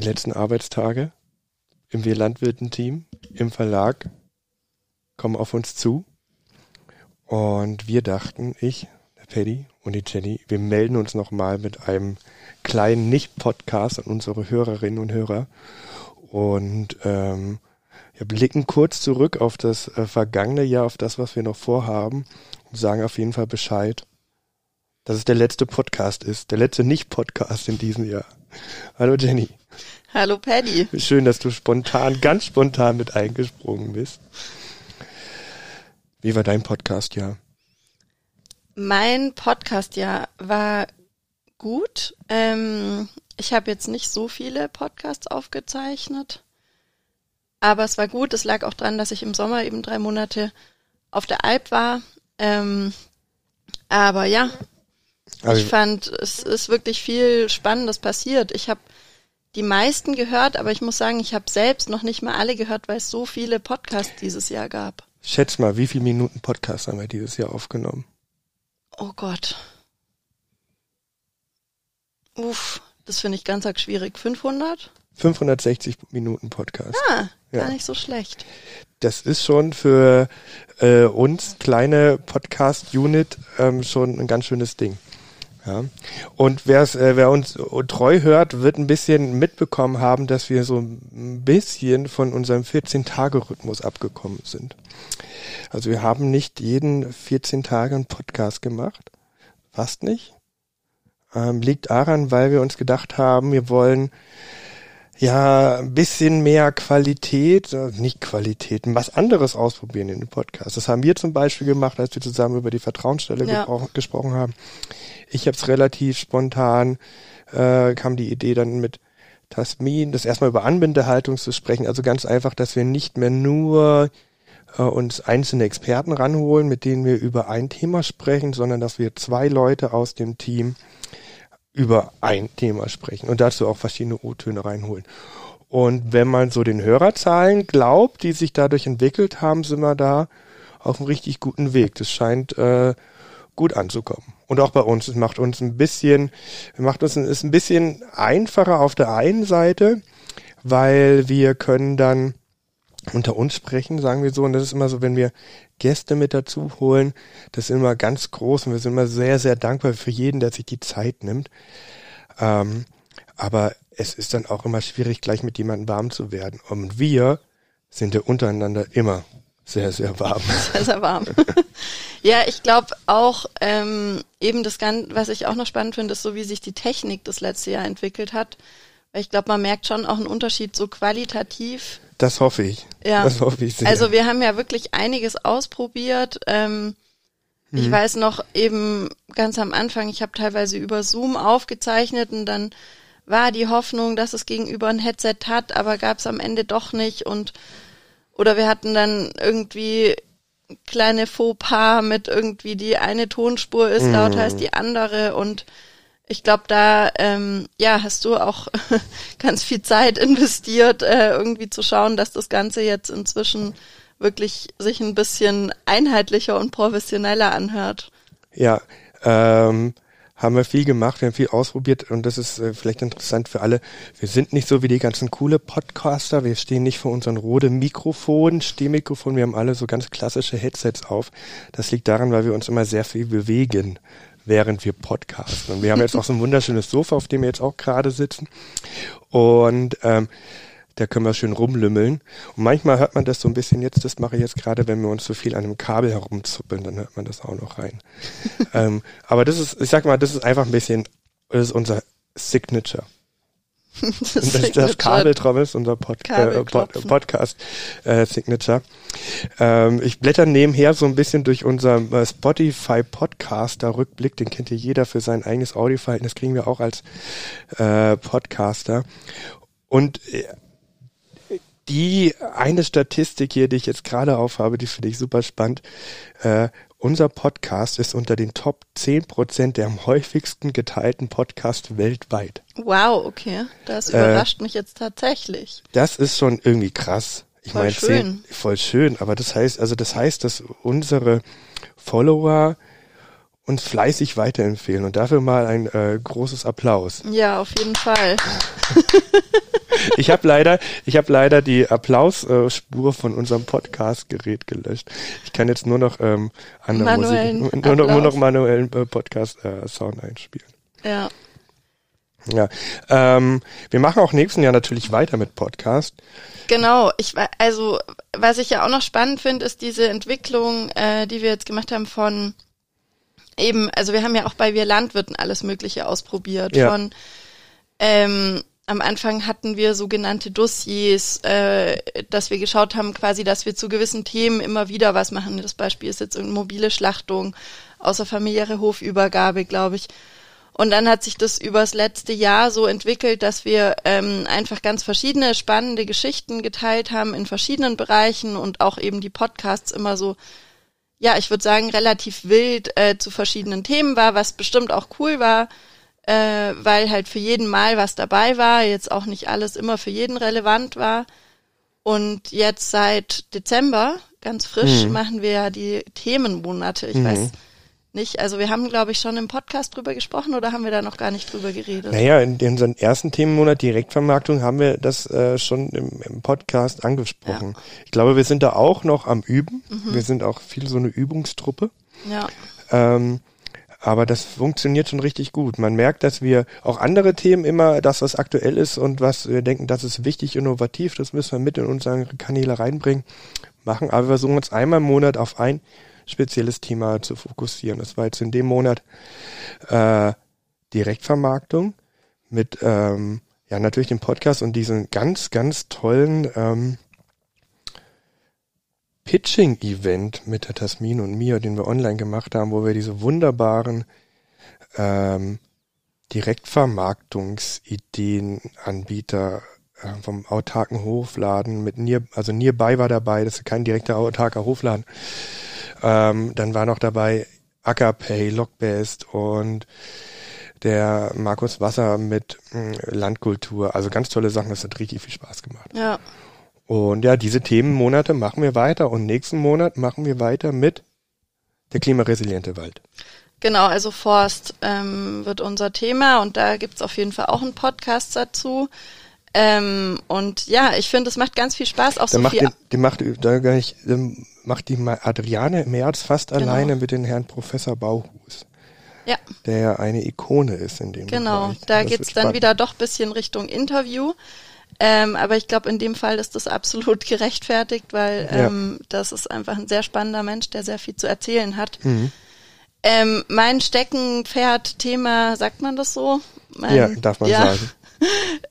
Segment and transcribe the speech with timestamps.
[0.00, 1.12] die letzten Arbeitstage
[1.90, 3.04] im Wir Landwirten-Team,
[3.34, 4.08] im Verlag,
[5.16, 6.04] kommen auf uns zu.
[7.26, 8.86] Und wir dachten, ich,
[9.18, 12.16] der Paddy und die Jenny, wir melden uns nochmal mit einem
[12.62, 15.46] kleinen Nicht-Podcast an unsere Hörerinnen und Hörer
[16.30, 17.58] und ähm,
[18.14, 22.24] wir blicken kurz zurück auf das äh, vergangene Jahr, auf das, was wir noch vorhaben
[22.70, 24.06] und sagen auf jeden Fall Bescheid,
[25.04, 28.26] dass es der letzte Podcast ist, der letzte Nicht-Podcast in diesem Jahr.
[28.98, 29.48] Hallo Jenny.
[30.12, 30.88] Hallo Paddy.
[30.98, 34.20] Schön, dass du spontan, ganz spontan mit eingesprungen bist.
[36.20, 37.36] Wie war dein Podcast-Jahr?
[38.74, 40.86] Mein Podcast-Jahr war
[41.58, 42.16] gut.
[42.28, 46.42] Ähm, ich habe jetzt nicht so viele Podcasts aufgezeichnet,
[47.60, 48.34] aber es war gut.
[48.34, 50.52] Es lag auch dran, dass ich im Sommer eben drei Monate
[51.10, 52.02] auf der Alp war.
[52.38, 52.92] Ähm,
[53.88, 54.50] aber ja,
[55.42, 58.52] also, ich fand, es ist wirklich viel Spannendes passiert.
[58.52, 58.80] Ich habe
[59.54, 62.88] die meisten gehört, aber ich muss sagen, ich habe selbst noch nicht mal alle gehört,
[62.88, 65.04] weil es so viele Podcasts dieses Jahr gab.
[65.22, 68.04] Schätz mal, wie viele Minuten Podcast haben wir dieses Jahr aufgenommen?
[68.98, 69.56] Oh Gott.
[72.36, 74.18] Uff, das finde ich ganz arg schwierig.
[74.18, 74.90] 500?
[75.14, 76.96] 560 Minuten Podcast.
[77.10, 77.60] Ah, ja.
[77.60, 78.46] gar nicht so schlecht.
[79.00, 80.28] Das ist schon für
[80.78, 84.96] äh, uns kleine Podcast-Unit ähm, schon ein ganz schönes Ding.
[85.70, 85.84] Ja.
[86.36, 91.42] Und äh, wer uns treu hört, wird ein bisschen mitbekommen haben, dass wir so ein
[91.44, 94.74] bisschen von unserem 14-Tage-Rhythmus abgekommen sind.
[95.70, 99.12] Also wir haben nicht jeden 14 Tage einen Podcast gemacht.
[99.70, 100.34] Fast nicht.
[101.34, 104.10] Ähm, liegt daran, weil wir uns gedacht haben, wir wollen
[105.20, 110.76] ja ein bisschen mehr Qualität, äh, nicht Qualität, was anderes ausprobieren in dem Podcast.
[110.76, 113.66] Das haben wir zum Beispiel gemacht, als wir zusammen über die Vertrauensstelle ja.
[113.92, 114.54] gesprochen haben.
[115.30, 116.98] Ich habe es relativ spontan,
[117.52, 118.98] äh, kam die Idee dann mit
[119.50, 121.86] Tasmin, das erstmal über Anbindehaltung zu sprechen.
[121.86, 124.10] Also ganz einfach, dass wir nicht mehr nur
[124.78, 129.14] äh, uns einzelne Experten ranholen, mit denen wir über ein Thema sprechen, sondern dass wir
[129.16, 130.76] zwei Leute aus dem Team
[131.72, 135.04] über ein Thema sprechen und dazu auch verschiedene O-Töne reinholen.
[135.68, 140.28] Und wenn man so den Hörerzahlen glaubt, die sich dadurch entwickelt haben, sind wir da
[140.80, 141.94] auf einem richtig guten Weg.
[141.94, 142.94] Das scheint äh,
[143.54, 144.32] gut anzukommen.
[144.48, 146.32] Und auch bei uns, es macht uns ein bisschen,
[146.76, 150.02] macht uns ist ein bisschen einfacher auf der einen Seite,
[150.64, 152.34] weil wir können dann
[153.12, 154.44] unter uns sprechen, sagen wir so.
[154.44, 155.32] Und das ist immer so, wenn wir
[155.78, 157.14] Gäste mit dazu holen,
[157.52, 160.52] das ist immer ganz groß und wir sind immer sehr, sehr dankbar für jeden, der
[160.52, 161.50] sich die Zeit nimmt.
[162.38, 162.84] Ähm,
[163.36, 166.60] aber es ist dann auch immer schwierig, gleich mit jemandem warm zu werden.
[166.68, 167.40] Und wir
[167.88, 169.24] sind ja untereinander immer
[169.64, 170.42] sehr, sehr warm.
[170.72, 171.26] Sehr, sehr warm.
[172.22, 176.22] ja, ich glaube auch ähm, eben das Ganze, was ich auch noch spannend finde, ist
[176.22, 178.56] so, wie sich die Technik das letzte Jahr entwickelt hat.
[179.12, 182.00] Ich glaube, man merkt schon auch einen Unterschied so qualitativ.
[182.20, 182.86] Das hoffe ich.
[183.02, 183.24] Ja.
[183.24, 183.88] Das hoffe ich sehr.
[183.88, 186.38] Also wir haben ja wirklich einiges ausprobiert.
[186.46, 186.94] Ähm,
[187.70, 187.78] mhm.
[187.78, 192.72] Ich weiß noch eben ganz am Anfang, ich habe teilweise über Zoom aufgezeichnet und dann
[193.24, 196.92] war die Hoffnung, dass es gegenüber ein Headset hat, aber gab es am Ende doch
[196.92, 197.54] nicht und
[198.34, 200.14] oder wir hatten dann irgendwie
[200.86, 204.12] kleine Fauxpas mit irgendwie die eine Tonspur ist mhm.
[204.12, 205.64] lauter als die andere und
[206.30, 208.68] ich glaube, da ähm, ja hast du auch
[209.38, 213.74] ganz viel Zeit investiert, äh, irgendwie zu schauen, dass das Ganze jetzt inzwischen
[214.20, 218.12] wirklich sich ein bisschen einheitlicher und professioneller anhört.
[218.54, 218.80] Ja,
[219.24, 219.94] ähm,
[220.36, 223.60] haben wir viel gemacht, wir haben viel ausprobiert und das ist äh, vielleicht interessant für
[223.60, 223.80] alle.
[224.18, 227.80] Wir sind nicht so wie die ganzen coole Podcaster, wir stehen nicht vor unseren roten
[227.80, 231.32] Mikrofonen, Stehmikrofon, wir haben alle so ganz klassische Headsets auf.
[231.72, 233.98] Das liegt daran, weil wir uns immer sehr viel bewegen,
[234.50, 235.76] während wir podcasten.
[235.76, 238.10] Und wir haben jetzt auch so ein wunderschönes Sofa, auf dem wir jetzt auch gerade
[238.10, 238.48] sitzen.
[239.30, 240.28] Und ähm,
[240.96, 242.20] da können wir schön rumlümmeln.
[242.56, 245.00] Und manchmal hört man das so ein bisschen jetzt, das mache ich jetzt gerade, wenn
[245.00, 248.00] wir uns so viel an einem Kabel herumzuppeln, dann hört man das auch noch rein.
[248.74, 251.04] ähm, aber das ist, ich sag mal, das ist einfach ein bisschen,
[251.48, 252.02] das ist unser
[252.34, 253.04] Signature.
[254.00, 257.56] das, das, das Kabeltrommel ist unser Pod äh, Pod Podcast
[258.04, 258.82] äh, Signature.
[259.58, 264.70] Ähm, ich blätter nebenher so ein bisschen durch unser äh, Spotify Podcaster Rückblick, den kennt
[264.70, 267.02] ja jeder für sein eigenes Audioverhalten, das kriegen wir auch als
[267.78, 269.04] äh, Podcaster.
[269.88, 270.44] Und äh,
[271.88, 275.82] die eine Statistik hier, die ich jetzt gerade aufhabe, die finde ich super spannend.
[276.42, 276.68] Äh,
[277.00, 282.62] unser Podcast ist unter den Top 10 Prozent der am häufigsten geteilten Podcasts weltweit.
[282.76, 283.64] Wow, okay.
[283.86, 285.82] Das überrascht äh, mich jetzt tatsächlich.
[285.92, 287.44] Das ist schon irgendwie krass.
[287.62, 287.92] Ich meine,
[288.50, 291.42] voll schön, aber das heißt, also das heißt, dass unsere
[291.96, 292.76] Follower
[293.66, 297.22] uns fleißig weiterempfehlen und dafür mal ein äh, großes Applaus.
[297.30, 298.36] Ja, auf jeden Fall.
[300.16, 305.10] ich habe leider, ich habe leider die Applausspur von unserem Podcast-Gerät gelöscht.
[305.44, 306.50] Ich kann jetzt nur noch ähm,
[306.82, 310.68] andere Manuellen Musik, nur noch, nur noch manuellen äh, Podcast-Sound einspielen.
[311.04, 311.28] Ja.
[312.46, 312.68] Ja,
[313.10, 313.60] ähm,
[313.90, 316.14] wir machen auch nächsten Jahr natürlich weiter mit Podcast.
[316.68, 317.98] Genau, ich also
[318.34, 321.92] was ich ja auch noch spannend finde, ist diese Entwicklung, äh, die wir jetzt gemacht
[321.92, 322.54] haben von
[323.58, 326.74] eben, also wir haben ja auch bei Wir Landwirten alles Mögliche ausprobiert.
[326.74, 326.90] Ja.
[326.90, 327.10] Von
[327.98, 331.96] ähm, am Anfang hatten wir sogenannte Dossiers, äh,
[332.28, 335.62] dass wir geschaut haben, quasi, dass wir zu gewissen Themen immer wieder was machen.
[335.62, 337.54] Das Beispiel ist jetzt mobile Schlachtung,
[338.00, 340.08] außerfamiliäre Hofübergabe, glaube ich.
[340.72, 345.04] Und dann hat sich das übers letzte Jahr so entwickelt, dass wir ähm, einfach ganz
[345.04, 350.36] verschiedene spannende Geschichten geteilt haben in verschiedenen Bereichen und auch eben die Podcasts immer so,
[351.20, 355.38] ja, ich würde sagen, relativ wild äh, zu verschiedenen Themen war, was bestimmt auch cool
[355.38, 355.68] war,
[356.26, 360.10] äh, weil halt für jeden Mal was dabei war, jetzt auch nicht alles immer für
[360.10, 361.26] jeden relevant war.
[362.02, 365.12] Und jetzt seit Dezember, ganz frisch, Mhm.
[365.12, 367.06] machen wir ja die Themenmonate.
[367.08, 367.24] Ich Mhm.
[367.24, 367.50] weiß
[368.12, 371.02] nicht, also wir haben, glaube ich, schon im Podcast drüber gesprochen oder haben wir da
[371.02, 372.10] noch gar nicht drüber geredet?
[372.10, 377.76] Naja, in, unserem ersten Themenmonat Direktvermarktung haben wir das äh, schon im, im Podcast angesprochen.
[378.06, 379.84] Ich glaube, wir sind da auch noch am Üben.
[380.06, 381.90] Wir sind auch viel so eine Übungstruppe.
[382.28, 382.48] Ja,
[382.90, 383.40] Ähm,
[384.00, 385.78] aber das funktioniert schon richtig gut.
[385.78, 389.60] Man merkt, dass wir auch andere Themen immer, das, was aktuell ist und was wir
[389.60, 393.24] denken, das ist wichtig, innovativ, das müssen wir mit in unsere Kanäle reinbringen,
[393.84, 394.08] machen.
[394.08, 395.80] Aber wir versuchen uns einmal im Monat auf ein
[396.24, 397.98] spezielles Thema zu fokussieren.
[397.98, 399.02] Das war jetzt in dem Monat
[399.88, 400.32] äh,
[400.94, 401.94] Direktvermarktung
[402.48, 406.98] mit ähm, ja natürlich dem Podcast und diesen ganz, ganz tollen ähm,
[409.30, 414.04] Pitching-Event mit der Tasmin und mir, den wir online gemacht haben, wo wir diese wunderbaren
[414.96, 415.60] ähm,
[416.34, 419.62] Direktvermarktungsideen Anbieter
[420.02, 424.64] äh, vom autarken Hofladen mit Near, also Nearby war dabei, das ist kein direkter autarker
[424.64, 425.04] Hofladen.
[426.02, 427.46] Ähm, dann war noch dabei
[427.84, 429.86] Ackerpay, Lockbest und
[430.82, 433.94] der Markus Wasser mit mh, Landkultur.
[433.94, 435.92] Also ganz tolle Sachen, das hat richtig viel Spaß gemacht.
[435.94, 436.18] ja,
[436.90, 441.04] Und ja, diese Themenmonate machen wir weiter und nächsten Monat machen wir weiter mit
[441.92, 443.00] der klimaresiliente Wald.
[443.60, 447.74] genau, also Forst ähm, wird unser Thema und da gibt's auf jeden Fall auch einen
[447.74, 448.88] Podcast dazu.
[449.54, 452.66] Ähm, und ja, ich finde, es macht ganz viel Spaß, auch Der so macht, viel
[452.66, 453.94] den, die macht, da gar nicht,
[454.64, 456.62] macht die Adriane Merz fast Genau.
[456.62, 458.66] alleine mit den Herrn Professor Bauhus,
[459.26, 461.68] Ja, der ja eine Ikone ist in dem genau.
[461.68, 461.80] Bereich.
[461.86, 464.32] Da Das geht's dann wieder doch bisschen Richtung Interview.
[465.02, 468.66] Ähm, aber ich glaube, in dem Fall ist das absolut gerechtfertigt, weil Ja.
[468.66, 471.98] ähm, das ist einfach ein sehr spannender Mensch, der sehr viel zu erzählen hat.
[472.02, 472.30] Mhm.
[473.02, 476.40] Ähm, mein Steckenpferd-Thema, sagt man das so?
[476.70, 477.90] Mein, Ja, darf man ja, sagen.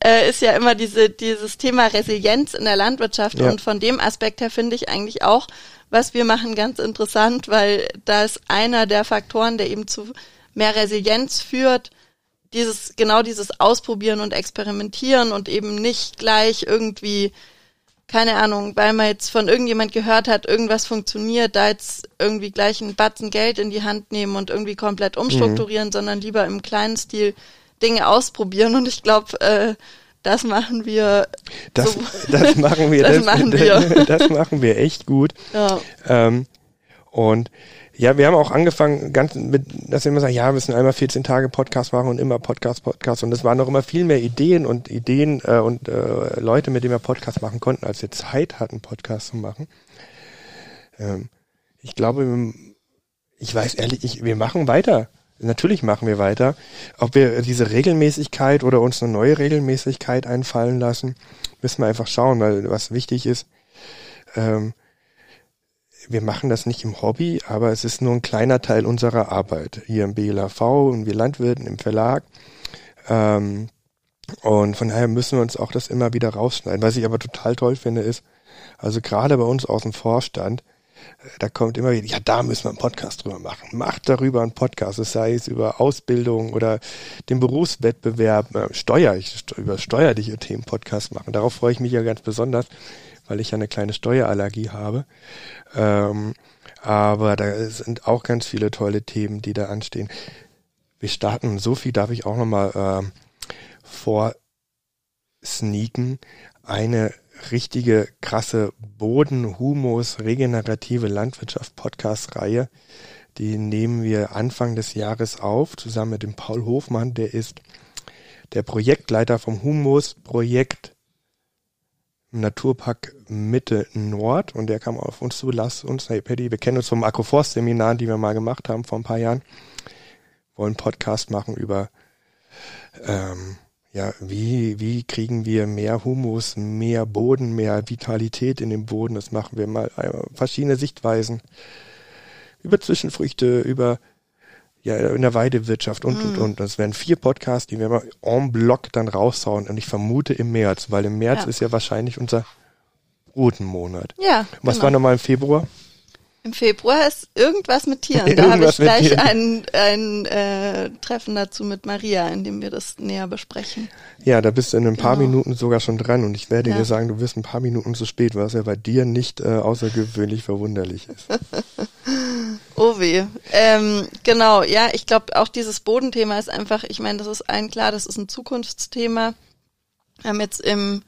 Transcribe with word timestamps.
Äh, 0.04 0.30
ist 0.30 0.44
ja 0.44 0.52
immer 0.52 0.76
diese, 0.76 1.10
dieses 1.10 1.58
Thema 1.58 1.88
Resilienz 1.88 2.54
in 2.54 2.66
der 2.66 2.76
Landwirtschaft. 2.76 3.40
Ja. 3.40 3.50
Und 3.50 3.62
von 3.62 3.80
dem 3.80 4.00
Aspekt 4.00 4.42
her 4.42 4.52
finde 4.52 4.76
ich 4.76 4.90
eigentlich 4.90 5.24
auch, 5.24 5.48
was 5.90 6.14
wir 6.14 6.24
machen, 6.24 6.54
ganz 6.54 6.78
interessant, 6.78 7.48
weil 7.48 7.88
da 8.06 8.24
ist 8.26 8.42
einer 8.48 8.86
der 8.86 9.04
Faktoren, 9.06 9.58
der 9.58 9.72
eben 9.72 9.88
zu 9.88 10.14
mehr 10.54 10.76
Resilienz 10.76 11.42
führt, 11.42 11.90
dieses, 12.54 12.94
genau 12.96 13.22
dieses 13.22 13.60
Ausprobieren 13.60 14.20
und 14.22 14.34
Experimentieren 14.34 15.32
und 15.32 15.50
eben 15.50 15.76
nicht 15.76 16.18
gleich 16.18 16.64
irgendwie, 16.68 17.32
keine 18.08 18.36
Ahnung, 18.38 18.76
weil 18.76 18.94
man 18.94 19.08
jetzt 19.08 19.30
von 19.30 19.48
irgendjemand 19.48 19.92
gehört 19.92 20.28
hat, 20.28 20.48
irgendwas 20.48 20.86
funktioniert, 20.86 21.56
da 21.56 21.68
jetzt 21.68 22.10
irgendwie 22.18 22.52
gleich 22.52 22.82
einen 22.82 22.96
Batzen 22.96 23.30
Geld 23.30 23.60
in 23.60 23.70
die 23.70 23.84
Hand 23.84 24.12
nehmen 24.12 24.36
und 24.36 24.50
irgendwie 24.50 24.76
komplett 24.76 25.16
umstrukturieren, 25.16 25.92
sondern 25.92 26.22
lieber 26.22 26.46
im 26.46 26.62
kleinen 26.62 26.98
Stil 26.98 27.36
Dinge 27.82 28.08
ausprobieren. 28.08 28.76
Und 28.76 28.88
ich 28.88 29.04
glaube, 29.04 29.40
äh, 29.42 29.76
das 30.24 30.44
machen 30.44 30.86
wir. 30.86 31.28
Das, 31.74 31.94
so, 31.94 32.00
das 32.32 32.56
machen 32.56 32.92
wir. 32.92 33.04
Das 33.04 33.24
machen 33.24 33.52
wir. 33.54 34.06
Das 34.08 34.30
machen 34.30 34.62
wir 34.62 34.78
echt 34.78 35.06
gut. 35.06 35.34
ja, 35.54 35.80
Ähm, 36.08 36.46
und 37.12 37.50
ja, 38.00 38.18
wir 38.18 38.28
haben 38.28 38.36
auch 38.36 38.52
angefangen, 38.52 39.12
ganz 39.12 39.36
mit, 39.36 39.92
dass 39.92 40.06
wir 40.06 40.14
immer 40.14 40.22
sagen, 40.22 40.34
ja, 40.34 40.46
wir 40.46 40.54
müssen 40.54 40.74
einmal 40.74 40.94
14 40.94 41.22
Tage 41.22 41.50
Podcast 41.50 41.92
machen 41.92 42.08
und 42.08 42.18
immer 42.18 42.40
Podcast, 42.40 42.82
Podcast. 42.82 43.24
Und 43.24 43.34
es 43.34 43.44
waren 43.44 43.58
noch 43.58 43.68
immer 43.68 43.84
viel 43.84 44.06
mehr 44.06 44.22
Ideen 44.22 44.66
und 44.66 44.90
Ideen 44.90 45.42
äh, 45.44 45.58
und 45.58 45.90
äh, 45.90 46.40
Leute, 46.40 46.72
mit 46.72 46.86
denen 46.86 46.94
wir 46.94 47.00
Podcast 47.00 47.42
machen 47.42 47.60
konnten, 47.60 47.86
als 47.86 48.02
wir 48.02 48.10
Zeit 48.10 48.62
hatten, 48.62 48.80
Podcast 48.80 49.28
zu 49.28 49.36
machen. 49.36 49.68
Ähm, 50.98 51.28
ich 51.82 51.94
glaube, 51.94 52.54
ich 53.38 53.54
weiß 53.54 53.74
ehrlich, 53.74 54.06
ich, 54.06 54.24
wir 54.24 54.38
machen 54.38 54.70
weiter. 54.70 55.10
Natürlich 55.38 55.84
machen 55.84 56.08
wir 56.08 56.18
weiter. 56.18 56.56
Ob 57.00 57.16
wir 57.16 57.42
diese 57.42 57.70
Regelmäßigkeit 57.70 58.64
oder 58.64 58.80
uns 58.80 59.04
eine 59.04 59.12
neue 59.12 59.38
Regelmäßigkeit 59.38 60.26
einfallen 60.26 60.80
lassen, 60.80 61.16
müssen 61.62 61.82
wir 61.82 61.88
einfach 61.88 62.08
schauen, 62.08 62.40
weil 62.40 62.70
was 62.70 62.92
wichtig 62.92 63.26
ist, 63.26 63.46
ähm, 64.38 64.74
wir 66.10 66.22
machen 66.22 66.50
das 66.50 66.66
nicht 66.66 66.84
im 66.84 67.02
Hobby, 67.02 67.40
aber 67.48 67.72
es 67.72 67.86
ist 67.86 68.02
nur 68.02 68.14
ein 68.14 68.24
kleiner 68.24 68.62
Teil 68.62 68.88
unserer 68.88 69.32
Arbeit. 69.32 69.84
Hier 69.86 70.04
im 70.06 70.16
BLAV 70.16 70.60
und 70.62 71.06
wir 71.06 71.14
Landwirten 71.14 71.68
im 71.68 71.78
Verlag. 71.78 72.24
Ähm, 73.08 73.70
und 74.42 74.76
von 74.76 74.90
daher 74.90 75.08
müssen 75.08 75.38
wir 75.38 75.44
uns 75.44 75.56
auch 75.56 75.72
das 75.72 75.88
immer 75.88 76.12
wieder 76.14 76.30
rausschneiden. 76.30 76.82
Was 76.82 76.98
ich 76.98 77.06
aber 77.06 77.20
total 77.20 77.56
toll 77.56 77.76
finde, 77.76 78.02
ist, 78.02 78.24
also 78.80 79.02
gerade 79.02 79.38
bei 79.38 79.44
uns 79.44 79.66
aus 79.66 79.84
dem 79.84 79.94
Vorstand, 79.94 80.64
da 81.40 81.50
kommt 81.50 81.78
immer 81.78 81.92
wieder, 81.92 82.08
ja, 82.08 82.20
da 82.20 82.44
müssen 82.44 82.66
wir 82.66 82.70
einen 82.70 82.78
Podcast 82.78 83.24
drüber 83.24 83.40
machen. 83.40 83.78
Macht 83.78 84.10
darüber 84.10 84.42
einen 84.42 84.54
Podcast, 84.54 85.00
es 85.00 85.12
sei 85.12 85.34
es 85.34 85.48
über 85.48 85.80
Ausbildung 85.82 86.54
oder 86.54 86.80
den 87.30 87.40
Berufswettbewerb, 87.40 88.56
äh, 88.56 88.74
Steuer, 88.74 89.16
ich 89.16 89.44
über 89.58 89.78
steuerliche 89.78 90.38
Themen 90.38 90.64
Podcast 90.64 91.14
machen. 91.14 91.34
Darauf 91.34 91.54
freue 91.54 91.72
ich 91.72 91.80
mich 91.80 91.92
ja 91.92 92.02
ganz 92.02 92.22
besonders, 92.22 92.68
weil 93.28 93.40
ich 93.40 93.52
ja 93.52 93.56
eine 93.56 93.68
kleine 93.68 93.94
Steuerallergie 93.94 94.70
habe. 94.70 95.06
Ähm, 95.76 96.34
aber 96.82 97.36
da 97.36 97.70
sind 97.70 98.08
auch 98.08 98.24
ganz 98.24 98.46
viele 98.46 98.72
tolle 98.72 99.04
Themen, 99.04 99.42
die 99.42 99.54
da 99.54 99.66
anstehen. 99.66 100.10
Wir 101.00 101.10
starten, 101.10 101.60
so 101.60 101.76
viel 101.76 101.92
darf 101.92 102.10
ich 102.10 102.26
auch 102.26 102.38
nochmal 102.38 102.72
ähm, 102.76 103.12
vor 103.84 104.36
sneaken, 105.44 106.20
eine 106.64 107.14
richtige 107.52 108.08
krasse 108.22 108.74
Boden, 108.78 109.60
Humus, 109.60 110.20
regenerative 110.20 111.08
Landwirtschaft 111.08 111.76
Podcast-Reihe. 111.76 112.70
Die 113.38 113.58
nehmen 113.58 114.04
wir 114.04 114.36
Anfang 114.36 114.76
des 114.76 114.94
Jahres 114.94 115.40
auf, 115.40 115.78
zusammen 115.78 116.12
mit 116.12 116.24
dem 116.24 116.34
Paul 116.34 116.66
Hofmann, 116.66 117.14
der 117.14 117.34
ist 117.34 117.62
der 118.54 118.64
Projektleiter 118.64 119.40
vom 119.40 119.64
Humus-Projekt 119.64 120.96
im 122.32 122.42
Naturpark 122.42 123.16
Mitte 123.28 123.88
Nord 123.94 124.56
und 124.56 124.68
der 124.68 124.80
kam 124.80 124.98
auf 124.98 125.22
uns 125.22 125.38
zu, 125.38 125.52
lass 125.52 125.84
uns, 125.84 126.10
hey 126.10 126.22
Paddy, 126.22 126.52
wir 126.52 126.58
kennen 126.58 126.78
uns 126.78 126.90
vom 126.90 127.04
Agroforst-Seminar, 127.04 127.96
die 127.96 128.08
wir 128.08 128.18
mal 128.18 128.34
gemacht 128.34 128.70
haben 128.70 128.84
vor 128.84 129.00
ein 129.00 129.04
paar 129.04 129.18
Jahren, 129.18 129.42
wollen 130.56 130.76
Podcast 130.76 131.32
machen 131.32 131.56
über 131.56 131.90
ähm, 133.04 133.58
ja, 133.92 134.14
wie, 134.20 134.80
wie 134.80 135.04
kriegen 135.04 135.46
wir 135.46 135.66
mehr 135.66 136.06
Humus, 136.06 136.56
mehr 136.58 137.06
Boden, 137.06 137.56
mehr 137.56 137.90
Vitalität 137.90 138.62
in 138.62 138.70
den 138.70 138.86
Boden? 138.86 139.16
Das 139.16 139.32
machen 139.32 139.58
wir 139.58 139.66
mal 139.68 139.90
äh, 139.98 140.12
verschiedene 140.34 140.76
Sichtweisen 140.76 141.42
über 142.62 142.80
Zwischenfrüchte, 142.80 143.62
über 143.62 144.00
ja, 144.84 144.96
in 144.96 145.22
der 145.22 145.34
Weidewirtschaft 145.34 146.06
und, 146.06 146.18
und, 146.18 146.38
mm. 146.38 146.42
und. 146.42 146.60
Das 146.60 146.78
wären 146.78 146.94
vier 146.94 147.16
Podcasts, 147.16 147.68
die 147.68 147.80
wir 147.80 147.90
mal 147.90 148.08
en 148.22 148.52
bloc 148.52 148.92
dann 148.94 149.08
raushauen. 149.08 149.68
Und 149.68 149.78
ich 149.78 149.86
vermute 149.86 150.34
im 150.34 150.52
März, 150.52 150.88
weil 150.90 151.06
im 151.06 151.18
März 151.18 151.42
ja. 151.42 151.48
ist 151.48 151.60
ja 151.60 151.72
wahrscheinlich 151.72 152.20
unser 152.20 152.46
Brutenmonat. 153.34 154.14
Ja. 154.20 154.46
Was 154.62 154.76
genau. 154.76 154.84
war 154.84 154.92
nochmal 154.92 155.14
im 155.14 155.20
Februar? 155.20 155.68
Im 156.44 156.54
Februar 156.54 157.06
ist 157.06 157.28
irgendwas 157.36 157.86
mit 157.86 158.02
Tieren. 158.04 158.34
Da 158.36 158.52
habe 158.52 158.66
ich 158.66 158.78
gleich 158.78 159.20
ein, 159.20 159.64
ein 159.74 160.26
äh, 160.26 160.90
Treffen 161.02 161.36
dazu 161.36 161.66
mit 161.66 161.86
Maria, 161.86 162.30
in 162.30 162.46
dem 162.46 162.62
wir 162.62 162.70
das 162.70 162.98
näher 162.98 163.28
besprechen. 163.28 163.90
Ja, 164.24 164.42
da 164.42 164.50
bist 164.52 164.72
du 164.72 164.78
in 164.78 164.88
ein 164.88 164.96
paar 164.96 165.18
genau. 165.18 165.30
Minuten 165.30 165.54
sogar 165.56 165.82
schon 165.82 165.98
dran 165.98 166.24
und 166.24 166.36
ich 166.36 166.50
werde 166.50 166.70
ja. 166.70 166.78
dir 166.78 166.86
sagen, 166.86 167.10
du 167.10 167.20
wirst 167.20 167.36
ein 167.36 167.44
paar 167.44 167.60
Minuten 167.60 167.94
zu 167.94 168.06
spät, 168.06 168.36
was 168.36 168.54
ja 168.54 168.62
bei 168.62 168.78
dir 168.78 169.04
nicht 169.04 169.42
äh, 169.42 169.58
außergewöhnlich 169.58 170.44
verwunderlich 170.44 171.10
ist. 171.10 171.28
oh 172.76 173.00
weh. 173.00 173.26
Ähm, 173.52 174.08
genau, 174.24 174.64
ja, 174.64 174.88
ich 174.94 175.06
glaube 175.06 175.36
auch 175.36 175.50
dieses 175.50 175.82
Bodenthema 175.82 176.40
ist 176.40 176.50
einfach, 176.50 176.86
ich 176.86 177.00
meine, 177.00 177.18
das 177.18 177.28
ist 177.28 177.50
allen 177.50 177.70
klar, 177.70 177.92
das 177.92 178.06
ist 178.06 178.18
ein 178.18 178.30
Zukunftsthema. 178.30 179.34
Wir 180.22 180.30
haben 180.30 180.40
jetzt 180.40 180.62
im 180.62 181.02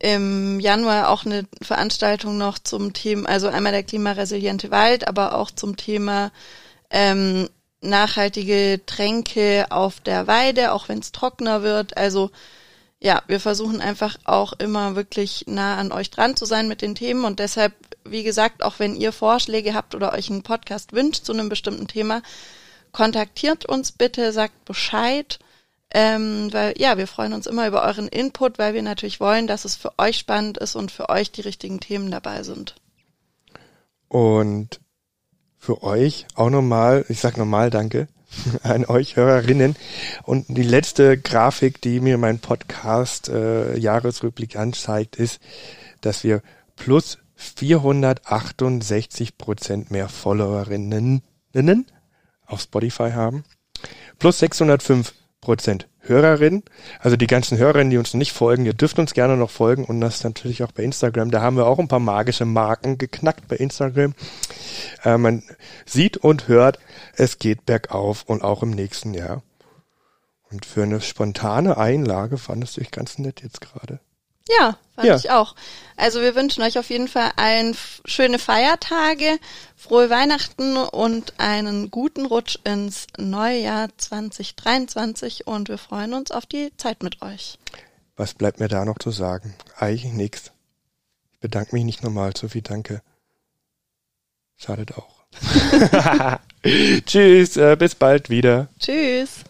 im 0.00 0.58
Januar 0.60 1.10
auch 1.10 1.26
eine 1.26 1.44
Veranstaltung 1.62 2.38
noch 2.38 2.58
zum 2.58 2.94
Thema, 2.94 3.28
also 3.28 3.48
einmal 3.48 3.72
der 3.72 3.82
klimaresiliente 3.82 4.70
Wald, 4.70 5.06
aber 5.06 5.34
auch 5.34 5.50
zum 5.50 5.76
Thema 5.76 6.32
ähm, 6.90 7.48
nachhaltige 7.82 8.80
Tränke 8.86 9.66
auf 9.68 10.00
der 10.00 10.26
Weide, 10.26 10.72
auch 10.72 10.88
wenn 10.88 10.98
es 10.98 11.12
trockener 11.12 11.62
wird. 11.62 11.98
Also 11.98 12.30
ja, 12.98 13.22
wir 13.26 13.40
versuchen 13.40 13.82
einfach 13.82 14.16
auch 14.24 14.54
immer 14.54 14.96
wirklich 14.96 15.44
nah 15.46 15.76
an 15.76 15.92
euch 15.92 16.10
dran 16.10 16.34
zu 16.34 16.46
sein 16.46 16.66
mit 16.66 16.82
den 16.82 16.94
Themen 16.94 17.24
und 17.24 17.38
deshalb, 17.38 17.74
wie 18.04 18.22
gesagt, 18.22 18.62
auch 18.62 18.78
wenn 18.78 18.96
ihr 18.96 19.12
Vorschläge 19.12 19.74
habt 19.74 19.94
oder 19.94 20.12
euch 20.14 20.30
einen 20.30 20.42
Podcast 20.42 20.94
wünscht 20.94 21.24
zu 21.24 21.32
einem 21.32 21.50
bestimmten 21.50 21.88
Thema, 21.88 22.22
kontaktiert 22.92 23.66
uns 23.66 23.92
bitte, 23.92 24.32
sagt 24.32 24.64
Bescheid 24.64 25.38
ähm, 25.92 26.52
weil 26.52 26.74
ja, 26.78 26.96
wir 26.96 27.06
freuen 27.06 27.32
uns 27.32 27.46
immer 27.46 27.66
über 27.66 27.82
euren 27.82 28.08
Input, 28.08 28.58
weil 28.58 28.74
wir 28.74 28.82
natürlich 28.82 29.20
wollen, 29.20 29.46
dass 29.46 29.64
es 29.64 29.76
für 29.76 29.98
euch 29.98 30.18
spannend 30.18 30.58
ist 30.58 30.76
und 30.76 30.90
für 30.90 31.08
euch 31.08 31.32
die 31.32 31.40
richtigen 31.40 31.80
Themen 31.80 32.10
dabei 32.10 32.42
sind. 32.42 32.76
Und 34.08 34.80
für 35.58 35.82
euch 35.82 36.26
auch 36.34 36.50
nochmal, 36.50 37.04
ich 37.08 37.20
sag 37.20 37.36
nochmal 37.36 37.70
Danke 37.70 38.08
an 38.62 38.84
euch 38.86 39.16
Hörerinnen. 39.16 39.76
Und 40.22 40.46
die 40.48 40.62
letzte 40.62 41.18
Grafik, 41.18 41.80
die 41.80 42.00
mir 42.00 42.18
mein 42.18 42.38
Podcast 42.38 43.28
äh, 43.28 43.76
Jahresrückblick 43.76 44.56
anzeigt, 44.56 45.16
ist, 45.16 45.40
dass 46.00 46.24
wir 46.24 46.42
plus 46.76 47.18
468 47.34 49.38
Prozent 49.38 49.90
mehr 49.90 50.08
Followerinnen 50.08 51.22
auf 52.46 52.60
Spotify 52.60 53.12
haben, 53.12 53.44
plus 54.18 54.40
605 54.40 55.14
Prozent 55.40 55.88
Hörerinnen. 56.00 56.62
Also 56.98 57.16
die 57.16 57.26
ganzen 57.26 57.58
Hörerinnen, 57.58 57.90
die 57.90 57.98
uns 57.98 58.14
nicht 58.14 58.32
folgen, 58.32 58.66
ihr 58.66 58.74
dürft 58.74 58.98
uns 58.98 59.14
gerne 59.14 59.36
noch 59.36 59.50
folgen 59.50 59.84
und 59.84 60.00
das 60.00 60.24
natürlich 60.24 60.62
auch 60.62 60.72
bei 60.72 60.82
Instagram. 60.82 61.30
Da 61.30 61.40
haben 61.40 61.56
wir 61.56 61.66
auch 61.66 61.78
ein 61.78 61.88
paar 61.88 62.00
magische 62.00 62.44
Marken 62.44 62.98
geknackt 62.98 63.48
bei 63.48 63.56
Instagram. 63.56 64.14
Äh, 65.04 65.18
man 65.18 65.42
sieht 65.86 66.16
und 66.16 66.48
hört, 66.48 66.78
es 67.14 67.38
geht 67.38 67.66
bergauf 67.66 68.24
und 68.24 68.42
auch 68.42 68.62
im 68.62 68.70
nächsten 68.70 69.14
Jahr. 69.14 69.42
Und 70.50 70.66
für 70.66 70.82
eine 70.82 71.00
spontane 71.00 71.76
Einlage 71.76 72.36
fandest 72.38 72.76
du 72.76 72.80
dich 72.80 72.90
ganz 72.90 73.18
nett 73.18 73.42
jetzt 73.42 73.60
gerade. 73.60 74.00
Ja, 74.58 74.76
fand 74.94 75.08
ja. 75.08 75.16
ich 75.16 75.30
auch. 75.30 75.54
Also 75.96 76.22
wir 76.22 76.34
wünschen 76.34 76.62
euch 76.62 76.78
auf 76.78 76.88
jeden 76.88 77.08
Fall 77.08 77.30
ein 77.36 77.76
schöne 78.04 78.38
Feiertage, 78.38 79.38
frohe 79.76 80.08
Weihnachten 80.08 80.76
und 80.78 81.34
einen 81.38 81.90
guten 81.90 82.24
Rutsch 82.24 82.58
ins 82.64 83.06
neue 83.18 83.60
Jahr 83.60 83.88
2023 83.96 85.46
und 85.46 85.68
wir 85.68 85.78
freuen 85.78 86.14
uns 86.14 86.30
auf 86.30 86.46
die 86.46 86.72
Zeit 86.78 87.02
mit 87.02 87.20
euch. 87.20 87.58
Was 88.16 88.34
bleibt 88.34 88.60
mir 88.60 88.68
da 88.68 88.84
noch 88.84 88.98
zu 88.98 89.10
sagen? 89.10 89.54
Eigentlich 89.76 90.12
nichts. 90.12 90.52
Ich 91.32 91.40
bedanke 91.40 91.74
mich 91.74 91.84
nicht 91.84 92.02
nochmal, 92.02 92.32
Sophie, 92.36 92.62
danke. 92.62 93.02
Schadet 94.56 94.94
auch. 94.96 95.24
Tschüss, 97.06 97.56
äh, 97.56 97.76
bis 97.76 97.94
bald 97.94 98.30
wieder. 98.30 98.68
Tschüss. 98.78 99.44